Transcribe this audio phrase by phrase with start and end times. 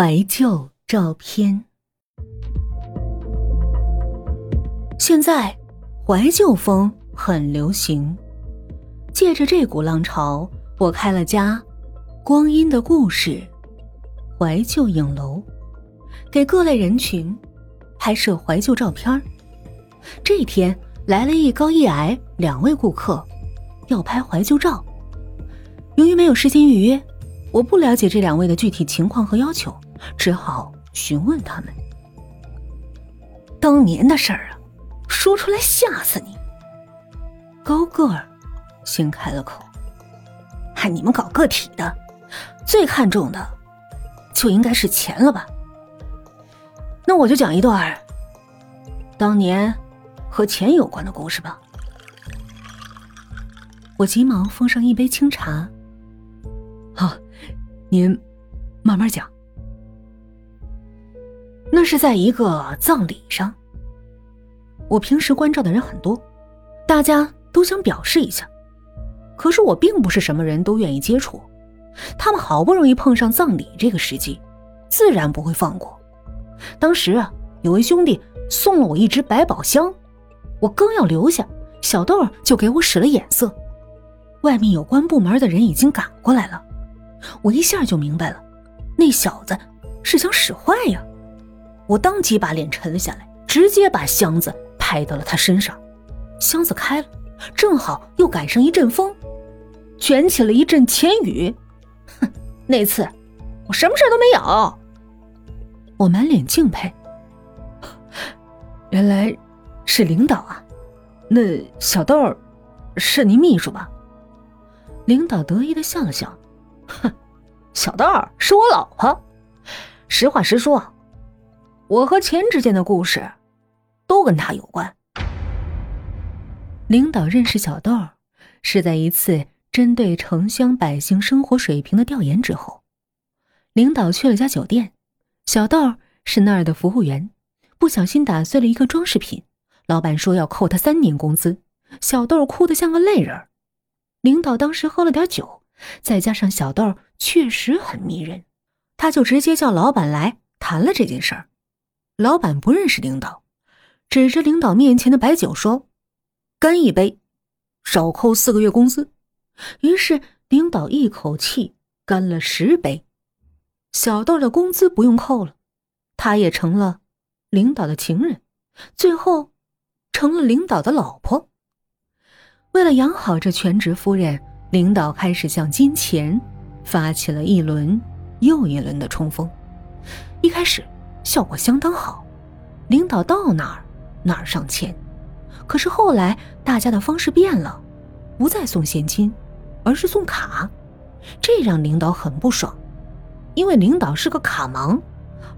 [0.00, 1.64] 怀旧照片。
[4.96, 5.52] 现在
[6.06, 8.16] 怀旧风很流行，
[9.12, 10.48] 借着这股浪潮，
[10.78, 11.60] 我开了家
[12.22, 13.42] “光阴的故事”
[14.38, 15.42] 怀旧影楼，
[16.30, 17.36] 给各类人群
[17.98, 19.20] 拍摄怀旧照片。
[20.22, 20.78] 这天
[21.08, 23.20] 来了一高一矮两位顾客，
[23.88, 24.80] 要拍怀旧照。
[25.96, 27.02] 由于没有事先预约，
[27.50, 29.74] 我不了解这两位的具体情况和要求，
[30.16, 31.72] 只好询问他们。
[33.60, 34.58] 当年的事儿啊，
[35.08, 36.36] 说出来吓死你！
[37.64, 38.26] 高个儿
[38.84, 39.64] 先开了口
[40.74, 41.94] ：“嗨，你们搞个体的，
[42.64, 43.46] 最看重的
[44.32, 45.44] 就应该是钱了吧？
[47.04, 47.98] 那我就讲一段
[49.18, 49.74] 当年
[50.30, 51.58] 和钱有关的故事吧。”
[53.98, 55.68] 我急忙奉上一杯清茶。
[56.94, 57.12] 好，
[57.88, 58.16] 您
[58.82, 59.28] 慢慢讲。
[61.70, 63.52] 那是在一个葬礼上。
[64.88, 66.20] 我平时关照的人很多，
[66.86, 68.48] 大家都想表示一下，
[69.36, 71.40] 可是我并不是什么人都愿意接触。
[72.18, 74.40] 他们好不容易碰上葬礼这个时机，
[74.88, 75.98] 自然不会放过。
[76.78, 79.92] 当时啊，有位兄弟送了我一只百宝箱，
[80.60, 81.46] 我刚要留下，
[81.82, 83.54] 小豆就给我使了眼色。
[84.42, 86.62] 外面有关部门的人已经赶过来了。
[87.42, 88.40] 我一下就明白了，
[88.96, 89.58] 那小子
[90.02, 91.04] 是想使坏呀！
[91.88, 95.76] 我当即把脸沉了下来，直接把箱子拍到了他身上。
[96.38, 97.08] 箱子开了，
[97.56, 99.12] 正好又赶上一阵风，
[99.98, 101.52] 卷起了一阵钱雨。
[102.20, 102.30] 哼，
[102.66, 103.08] 那次
[103.66, 104.78] 我什么事都没有。
[105.96, 106.92] 我满脸敬佩，
[108.90, 109.36] 原来
[109.84, 110.62] 是领导啊！
[111.28, 111.40] 那
[111.80, 112.36] 小豆儿
[112.96, 113.88] 是您秘书吧？
[115.06, 116.32] 领导得意的笑了笑。
[116.86, 117.10] 哼，
[117.72, 119.20] 小豆儿是我老婆。
[120.06, 120.80] 实话实说，
[121.88, 123.32] 我和钱之间的故事，
[124.06, 124.94] 都跟他有关。
[126.86, 128.08] 领导认识小豆，
[128.62, 132.82] 是在一次针对城乡百姓生活水平的调研之后。
[133.72, 134.92] 领导去了家酒店，
[135.46, 135.94] 小豆
[136.26, 137.30] 是那儿的服务员，
[137.78, 139.44] 不小心打碎了一个装饰品，
[139.86, 141.62] 老板说要扣他三年工资。
[142.02, 143.48] 小豆哭得像个泪人。
[144.20, 145.62] 领导当时喝了点酒。
[146.02, 148.44] 再加上小豆确实很迷人，
[148.98, 151.48] 他就直接叫老板来谈了这件事儿。
[152.18, 153.44] 老板不认识领导，
[154.10, 155.86] 指着领导面前的白酒说
[156.58, 157.20] ：“干一杯，
[157.84, 159.12] 少扣四个月工资。”
[159.82, 163.04] 于是领导一口气干了十杯，
[163.92, 165.54] 小豆的工资不用扣了，
[166.16, 166.98] 他也成了
[167.50, 168.42] 领导的情人，
[168.96, 169.52] 最后
[170.12, 171.48] 成了领导的老婆。
[172.72, 174.42] 为了养好这全职夫人。
[174.70, 176.38] 领导开始向金钱
[176.84, 177.98] 发起了一轮
[178.40, 179.48] 又一轮的冲锋，
[180.42, 180.84] 一开始
[181.22, 182.24] 效果相当好，
[182.88, 183.84] 领导到哪儿
[184.22, 184.94] 哪儿上钱。
[185.66, 187.78] 可是后来大家的方式变了，
[188.38, 189.32] 不再送现金，
[189.84, 190.68] 而是送卡，
[191.40, 192.74] 这让领导很不爽，
[193.54, 194.98] 因为领导是个卡盲，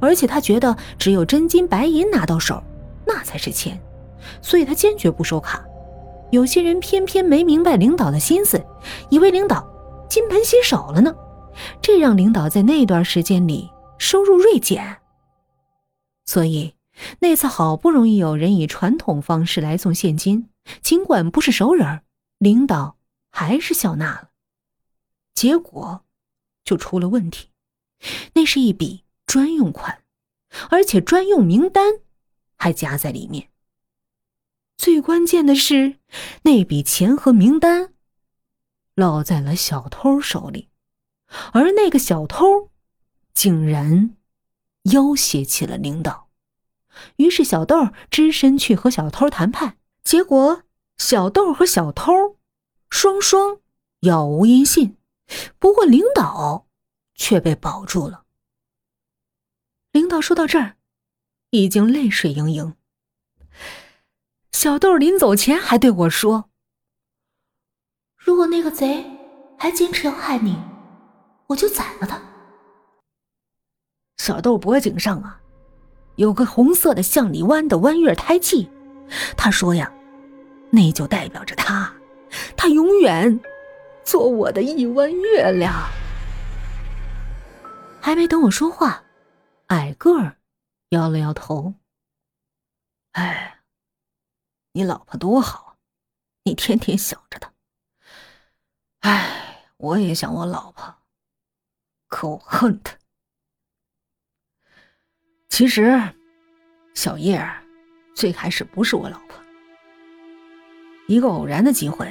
[0.00, 2.60] 而且他觉得只有真金白银拿到手，
[3.06, 3.80] 那才是钱，
[4.42, 5.64] 所以他坚决不收卡。
[6.30, 8.60] 有些人偏偏没明白领导的心思，
[9.10, 9.64] 以为领导
[10.08, 11.14] 金盆洗手了呢，
[11.80, 14.96] 这让领导在那段时间里收入锐减。
[16.30, 16.76] 所以
[17.18, 20.48] 那次好不容易有人以传统方式来送现金，
[20.80, 22.02] 尽管不是熟人，
[22.38, 22.96] 领导
[23.32, 24.30] 还是笑纳了。
[25.34, 26.04] 结果
[26.62, 27.48] 就出了问题，
[28.34, 30.04] 那是一笔专用款，
[30.68, 31.94] 而且专用名单
[32.56, 33.48] 还夹在里面。
[34.76, 35.96] 最关键的是，
[36.42, 37.92] 那笔钱和名单
[38.94, 40.68] 落在了小偷手里，
[41.52, 42.70] 而那个小偷
[43.34, 44.14] 竟然
[44.84, 46.28] 要挟起了领导。
[47.16, 50.62] 于是小豆只身去和小偷谈判，结果
[50.98, 52.38] 小豆和小偷
[52.88, 53.60] 双双
[54.00, 54.96] 杳无音信。
[55.58, 56.66] 不过领导
[57.14, 58.24] 却被保住了。
[59.92, 60.76] 领导说到这儿，
[61.50, 62.74] 已经泪水盈盈。
[64.52, 66.50] 小豆临走前还对我说
[68.18, 69.04] ：“如果那个贼
[69.56, 70.56] 还坚持要害你，
[71.46, 72.20] 我就宰了他。”
[74.20, 75.40] 小豆脖颈上啊，
[76.16, 78.68] 有个红色的向里弯的弯月胎记。
[79.34, 79.90] 他说呀，
[80.68, 81.90] 那就代表着他，
[82.54, 83.40] 他永远
[84.04, 85.72] 做我的一弯月亮。
[87.98, 89.04] 还没等我说话，
[89.68, 90.36] 矮个儿
[90.90, 91.72] 摇了摇头
[93.12, 93.62] ：“哎。”
[94.72, 95.78] 你老婆多好，
[96.44, 97.50] 你天天想着她。
[99.00, 100.94] 唉，我也想我老婆，
[102.06, 102.99] 可我恨她。
[105.50, 106.00] 其实，
[106.94, 107.44] 小叶
[108.14, 109.38] 最开始不是我老婆。
[111.06, 112.10] 一个偶然的机会，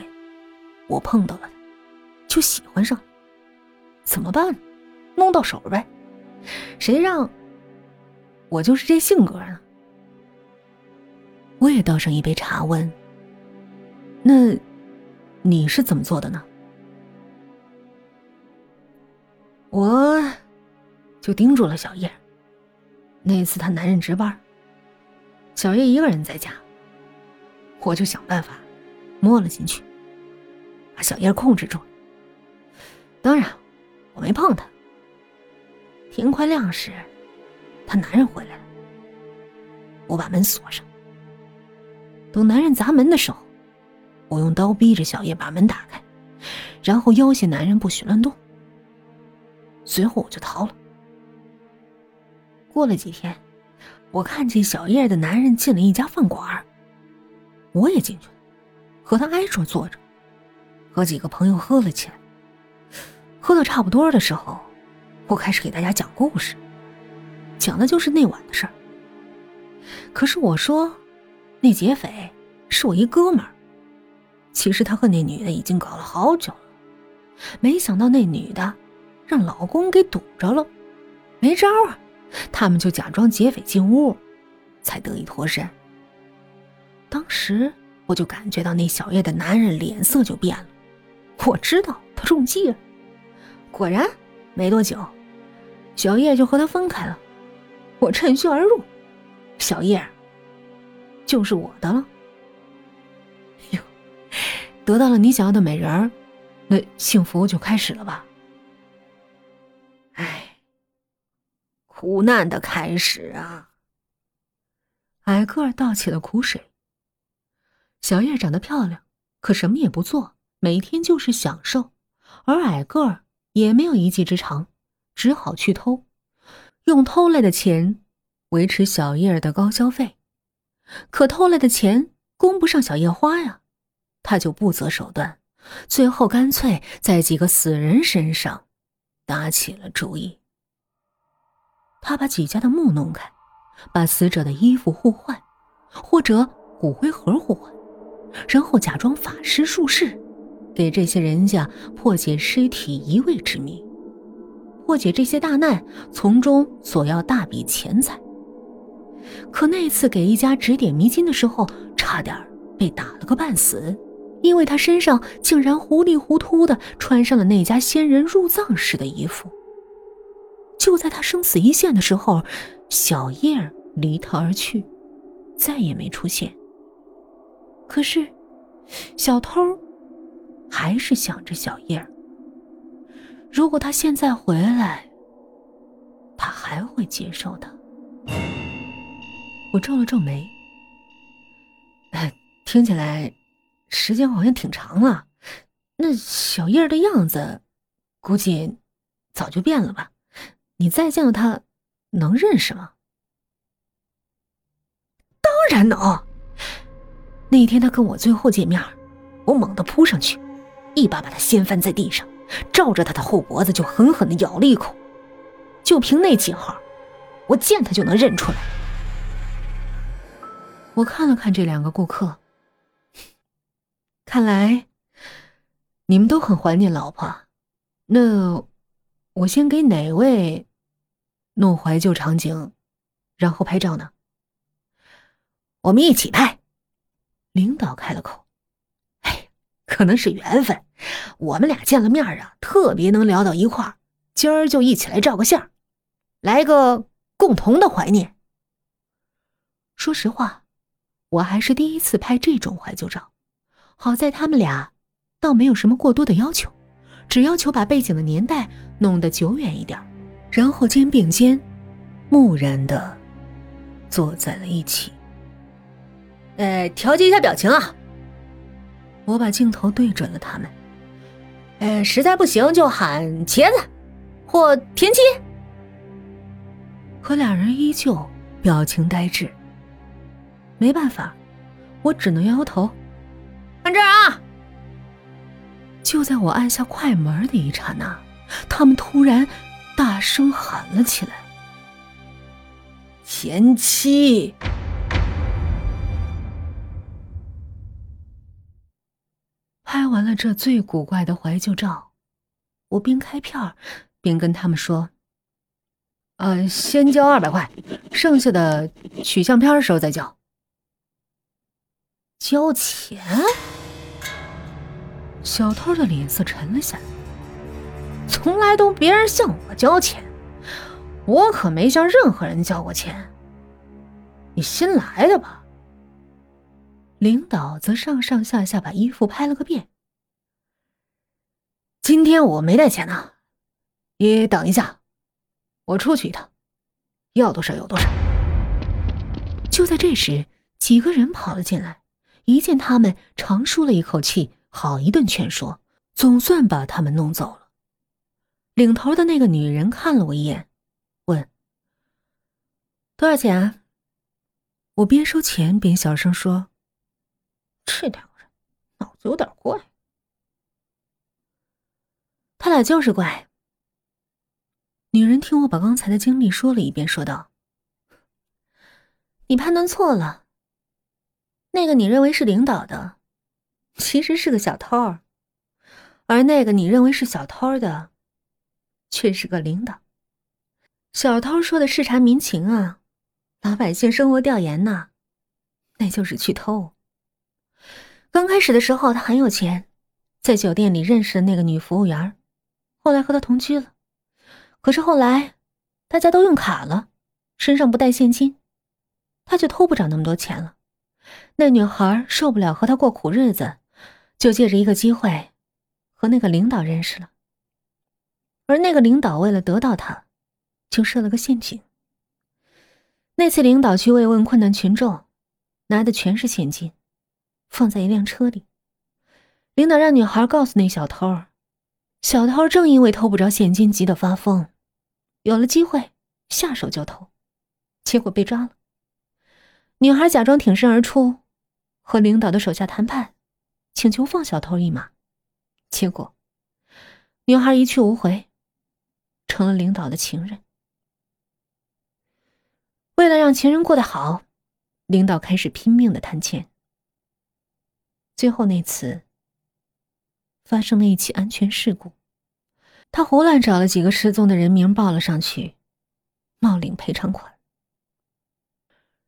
[0.88, 1.50] 我碰到了，
[2.28, 3.04] 就喜欢上了。
[4.04, 4.54] 怎么办？
[5.16, 5.88] 弄到手呗。
[6.78, 7.28] 谁让
[8.50, 9.60] 我就是这性格呢？
[11.60, 12.92] 我也倒上一杯茶，问
[14.22, 14.56] ：“那
[15.42, 16.44] 你是怎么做的呢？”
[19.72, 20.22] 我
[21.22, 22.12] 就盯住了小叶。
[23.21, 24.39] 那次他男人值班，
[25.56, 26.51] 小叶一个人在家，
[27.81, 28.54] 我就想办法
[29.19, 29.83] 摸了进去，
[30.95, 31.77] 把小叶控制住。
[33.21, 33.50] 当然，
[34.13, 34.66] 我没碰他。
[36.12, 36.92] 天快亮时，
[37.86, 38.63] 他男人回来了，
[40.07, 40.86] 我把门锁上。
[42.31, 43.38] 等男人砸门的时候，
[44.27, 46.01] 我用刀逼着小叶把门打开，
[46.81, 48.33] 然后要挟男人不许乱动。
[49.83, 50.75] 随后我就逃了。
[52.74, 53.36] 过了几天，
[54.12, 56.63] 我看见小叶的男人进了一家饭馆，
[57.71, 58.33] 我也进去了，
[59.04, 59.98] 和他挨桌坐着，
[60.92, 62.13] 和几个朋友喝了起来。
[63.42, 64.60] 喝到差不多的时候，
[65.27, 66.56] 我开始给大家讲故事，
[67.57, 68.74] 讲的就是那晚的事儿。
[70.13, 70.94] 可是我说，
[71.60, 72.30] 那劫匪
[72.69, 73.51] 是我一哥们儿，
[74.51, 76.60] 其实他和那女的已经搞了好久了，
[77.60, 78.74] 没想到那女的
[79.25, 80.66] 让老公给堵着了，
[81.39, 81.98] 没招啊。
[82.52, 84.16] 他们就假装劫匪进屋，
[84.81, 85.68] 才得以脱身。
[87.10, 87.72] 当时
[88.06, 90.66] 我就感觉到那小叶的男人脸色就变了，
[91.46, 92.76] 我知道他中计了。
[93.72, 94.08] 果然，
[94.54, 95.04] 没多久，
[95.96, 97.18] 小叶就和他分开了。
[98.00, 98.81] 我趁虚而入，
[99.58, 100.02] 小叶
[101.26, 102.06] 就是我的了。
[103.72, 103.80] 哟，
[104.86, 106.12] 得到了你想要的美人儿，
[106.68, 108.24] 那幸福就开始了吧？
[112.00, 113.72] 苦难的开始啊！
[115.24, 116.72] 矮个儿倒起了苦水。
[118.01, 119.04] 小叶长得漂亮，
[119.42, 121.92] 可什么也不做，每天就是享受。
[122.46, 124.68] 而矮个儿也没有一技之长，
[125.13, 126.06] 只好去偷，
[126.86, 128.02] 用偷来的钱
[128.52, 130.16] 维持小叶儿的高消费。
[131.10, 133.60] 可偷来的钱供不上小叶花呀，
[134.24, 135.42] 他就不择手段，
[135.90, 138.68] 最后干脆在几个死人身上
[139.25, 140.39] 打起了主意。
[142.01, 143.30] 他把几家的墓弄开，
[143.94, 145.38] 把死者的衣服互换，
[145.92, 146.48] 或者
[146.80, 147.72] 骨灰盒互换，
[148.48, 150.19] 然后假装法师术士，
[150.74, 153.84] 给这些人家破解尸体移位之谜，
[154.86, 158.19] 破解这些大难，从中索要大笔钱财。
[159.52, 161.68] 可那次给一家指点迷津的时候，
[161.98, 162.36] 差点
[162.78, 163.95] 被打了个半死，
[164.42, 169.50] 因为他身上竟然糊里糊涂的穿上了那家仙人入葬时的衣服。
[170.80, 172.44] 就在他生死一线的时候，
[172.90, 174.84] 小叶离他而去，
[175.56, 176.52] 再也没出现。
[177.88, 178.28] 可是，
[179.18, 179.62] 小偷
[180.72, 182.08] 还是想着小叶
[183.52, 185.08] 如果他现在回来，
[186.38, 187.70] 他还会接受的。
[189.74, 190.48] 我皱了皱眉，
[192.66, 193.31] 听起来
[193.90, 195.26] 时间好像挺长了。
[195.98, 197.62] 那小叶的样子，
[198.22, 198.78] 估计
[199.34, 200.12] 早就变了吧。
[200.81, 201.62] 你再见到他，
[202.12, 202.94] 能认识吗？
[205.42, 206.26] 当然能。
[207.50, 208.81] 那天他跟我最后见面，
[209.44, 210.40] 我猛地扑上去，
[210.95, 212.26] 一把把他掀翻在地上，
[212.71, 214.95] 照着他的后脖子就狠狠的咬了一口。
[215.83, 216.80] 就凭那记号，
[217.48, 218.57] 我见他就能认出来。
[220.94, 222.38] 我看了看这两个顾客，
[224.24, 224.88] 看来
[226.06, 227.36] 你们都很怀念老婆。
[228.06, 228.64] 那
[229.33, 230.68] 我先给哪位？
[231.59, 232.71] 弄怀旧场景，
[233.35, 234.11] 然后拍照呢？
[235.81, 236.59] 我们一起拍。
[237.51, 238.45] 领导开了口
[239.23, 239.49] ：“哎，
[239.85, 240.85] 可能是缘分，
[241.37, 243.97] 我们俩见了面啊，特别能聊到一块儿。
[244.33, 245.69] 今儿就一起来照个相，
[246.39, 248.37] 来个共同的怀念。”
[249.97, 250.63] 说实话，
[251.28, 253.33] 我还是第一次拍这种怀旧照。
[253.97, 254.94] 好在他们俩
[255.42, 256.71] 倒没有什么过多的要求，
[257.28, 260.08] 只要求把背景的年代弄得久远一点。
[260.52, 261.60] 然后肩并肩，
[262.30, 263.16] 木然的
[264.10, 265.12] 坐在了一起。
[266.58, 267.96] 呃，调节一下表情啊！
[269.26, 270.68] 我把镜头对准了他们。
[271.80, 273.88] 呃，实在不行就喊茄子
[274.46, 275.22] 或田七。
[277.22, 278.28] 可两人依旧
[278.62, 279.50] 表情呆滞。
[280.78, 281.34] 没办法，
[282.02, 282.90] 我只能摇摇头。
[283.84, 284.42] 看这儿啊！
[286.02, 288.20] 就在我按下快门的一刹那，
[288.68, 289.48] 他们突然。
[290.00, 291.44] 大声喊了起来
[293.22, 294.56] ：“前妻。
[299.84, 302.14] 拍完了这最古怪的怀旧照，
[302.88, 303.76] 我边开片
[304.22, 305.10] 边跟他们说
[306.40, 307.70] ：“呃，先交二百块，
[308.14, 308.90] 剩下的
[309.22, 310.38] 取相片的时候再交。”
[312.40, 313.22] 交钱？
[315.44, 317.19] 小偷的脸色沉了下来。
[318.30, 320.24] 从来都别人向我交钱，
[321.26, 323.30] 我可没向任何人交过钱。
[324.54, 325.64] 你新来的吧？
[327.18, 329.90] 领导则上上下下把衣服拍了个遍。
[332.02, 333.31] 今天我没带钱呢，
[334.18, 335.00] 你等一下，
[335.86, 336.50] 我出去一趟，
[337.33, 338.07] 要多少有多少。
[339.69, 340.45] 就在这时，
[340.78, 342.02] 几个人跑了进来，
[342.45, 345.81] 一见他们，长舒了一口气，好一顿劝说，
[346.14, 347.69] 总算把他们弄走了。
[348.80, 350.69] 领头的那个女人看了我一眼，
[351.26, 351.50] 问
[353.18, 353.81] ：“多少钱？”啊？”
[354.95, 356.69] 我边收钱边小声说
[357.83, 358.50] ：“这两个人
[359.00, 359.90] 脑子有点怪。”
[362.57, 363.50] 他俩就是怪。
[365.09, 367.52] 女人听我把刚才的经历说了一遍，说道
[369.48, 370.45] ：“你判断错了。
[371.71, 373.18] 那个你认为是领导的，
[373.95, 375.18] 其实是个小偷
[376.28, 378.12] 而那个你认为是小偷的。”
[379.09, 379.99] 却是个领导。
[381.13, 382.99] 小偷说的视察民情啊，
[383.61, 385.09] 老百姓生活调研呐，
[385.97, 386.94] 那就是去偷。
[388.31, 389.85] 刚开始的时候他很有钱，
[390.42, 392.37] 在酒店里认识的那个女服务员，
[392.99, 393.94] 后来和他同居了。
[394.81, 395.56] 可是后来
[396.07, 397.09] 大家都用卡了，
[397.57, 398.57] 身上不带现金，
[399.45, 400.75] 他就偷不着那么多钱了。
[401.56, 403.78] 那女孩受不了和他过苦日子，
[404.37, 405.49] 就借着一个机会
[406.13, 407.31] 和那个领导认识了。
[408.69, 410.26] 而那个领导为了得到他，
[410.92, 411.81] 就设了个陷阱。
[413.33, 415.26] 那次领导去慰问困难群众，
[415.88, 416.92] 拿的全是现金，
[417.68, 418.68] 放在一辆车里。
[419.73, 421.45] 领导让女孩告诉那小偷，
[422.21, 424.68] 小偷正因为偷不着现金，急得发疯，
[425.42, 426.11] 有了机会
[426.49, 427.30] 下手就偷，
[428.04, 428.69] 结果被抓了。
[429.97, 431.38] 女孩假装挺身而出，
[432.04, 433.33] 和领导的手下谈判，
[433.95, 435.09] 请求放小偷一马，
[435.90, 436.35] 结果
[437.45, 438.45] 女孩一去无回。
[439.59, 440.63] 成了领导的情人。
[443.16, 444.44] 为了让情人过得好，
[445.06, 446.69] 领导开始拼命的谈钱。
[448.37, 449.23] 最后那次
[450.63, 452.13] 发生了一起安全事故，
[453.11, 455.75] 他胡乱找了几个失踪的人名报了上去，
[456.59, 457.59] 冒领赔偿款。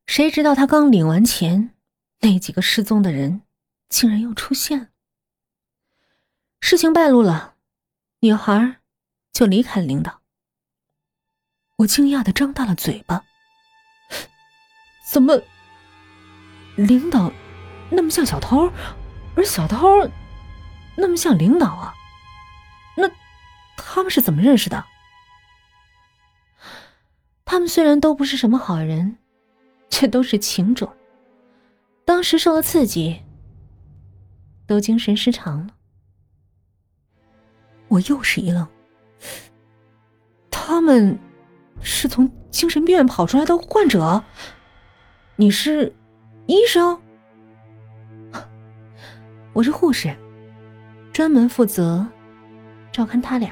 [0.07, 1.75] 谁知道他刚领完钱，
[2.21, 3.41] 那几个失踪的人
[3.89, 4.88] 竟然又出现了。
[6.61, 7.57] 事情败露了，
[8.21, 8.77] 女孩。
[9.33, 10.21] 就离开了领导。
[11.81, 13.23] 我惊讶的张大了嘴巴，
[15.03, 15.41] 怎么
[16.75, 17.31] 领导
[17.89, 18.71] 那么像小偷，
[19.35, 19.88] 而小偷
[20.95, 21.93] 那么像领导啊？
[22.95, 23.09] 那
[23.75, 24.85] 他们是怎么认识的？
[27.45, 29.17] 他们虽然都不是什么好人，
[29.89, 30.95] 却都是情种。
[32.05, 33.23] 当时受了刺激，
[34.67, 35.73] 都精神失常了。
[37.88, 38.67] 我又是一愣。
[40.51, 41.19] 他们
[41.81, 44.23] 是从精神病院跑出来的患者。
[45.35, 45.93] 你是
[46.45, 47.00] 医生？
[49.53, 50.15] 我是护士，
[51.11, 52.05] 专门负责
[52.91, 53.51] 照看他俩。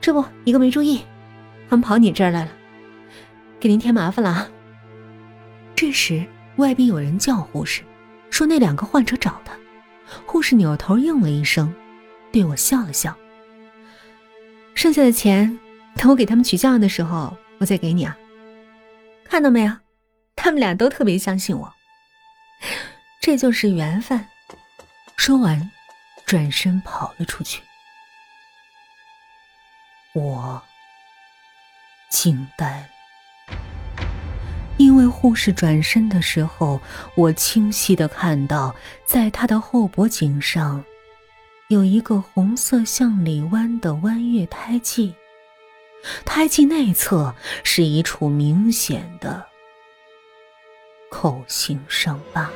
[0.00, 1.02] 这不，一个没注意，
[1.68, 2.50] 他们跑你这儿来了，
[3.58, 4.48] 给您添麻烦了啊。
[5.74, 6.24] 这时，
[6.56, 7.82] 外边有人叫护士，
[8.30, 9.54] 说那两个患者找他。
[10.26, 11.72] 护士扭头应了一声，
[12.32, 13.16] 对我笑了笑。
[14.74, 15.58] 剩下的钱，
[15.98, 18.16] 等我给他们取项的时候，我再给你啊。
[19.24, 19.72] 看到没有，
[20.36, 21.74] 他们俩都特别相信我，
[23.20, 24.24] 这就是缘分。
[25.16, 25.70] 说完，
[26.24, 27.60] 转身跑了出去。
[30.14, 30.62] 我
[32.08, 32.88] 惊呆，
[34.76, 36.80] 因为护士转身的时候，
[37.16, 38.72] 我清晰的看到，
[39.04, 40.82] 在他的后脖颈上。
[41.68, 45.14] 有一个红色向里弯的弯月胎记，
[46.24, 49.46] 胎记内侧是一处明显的
[51.10, 52.50] 口型伤疤。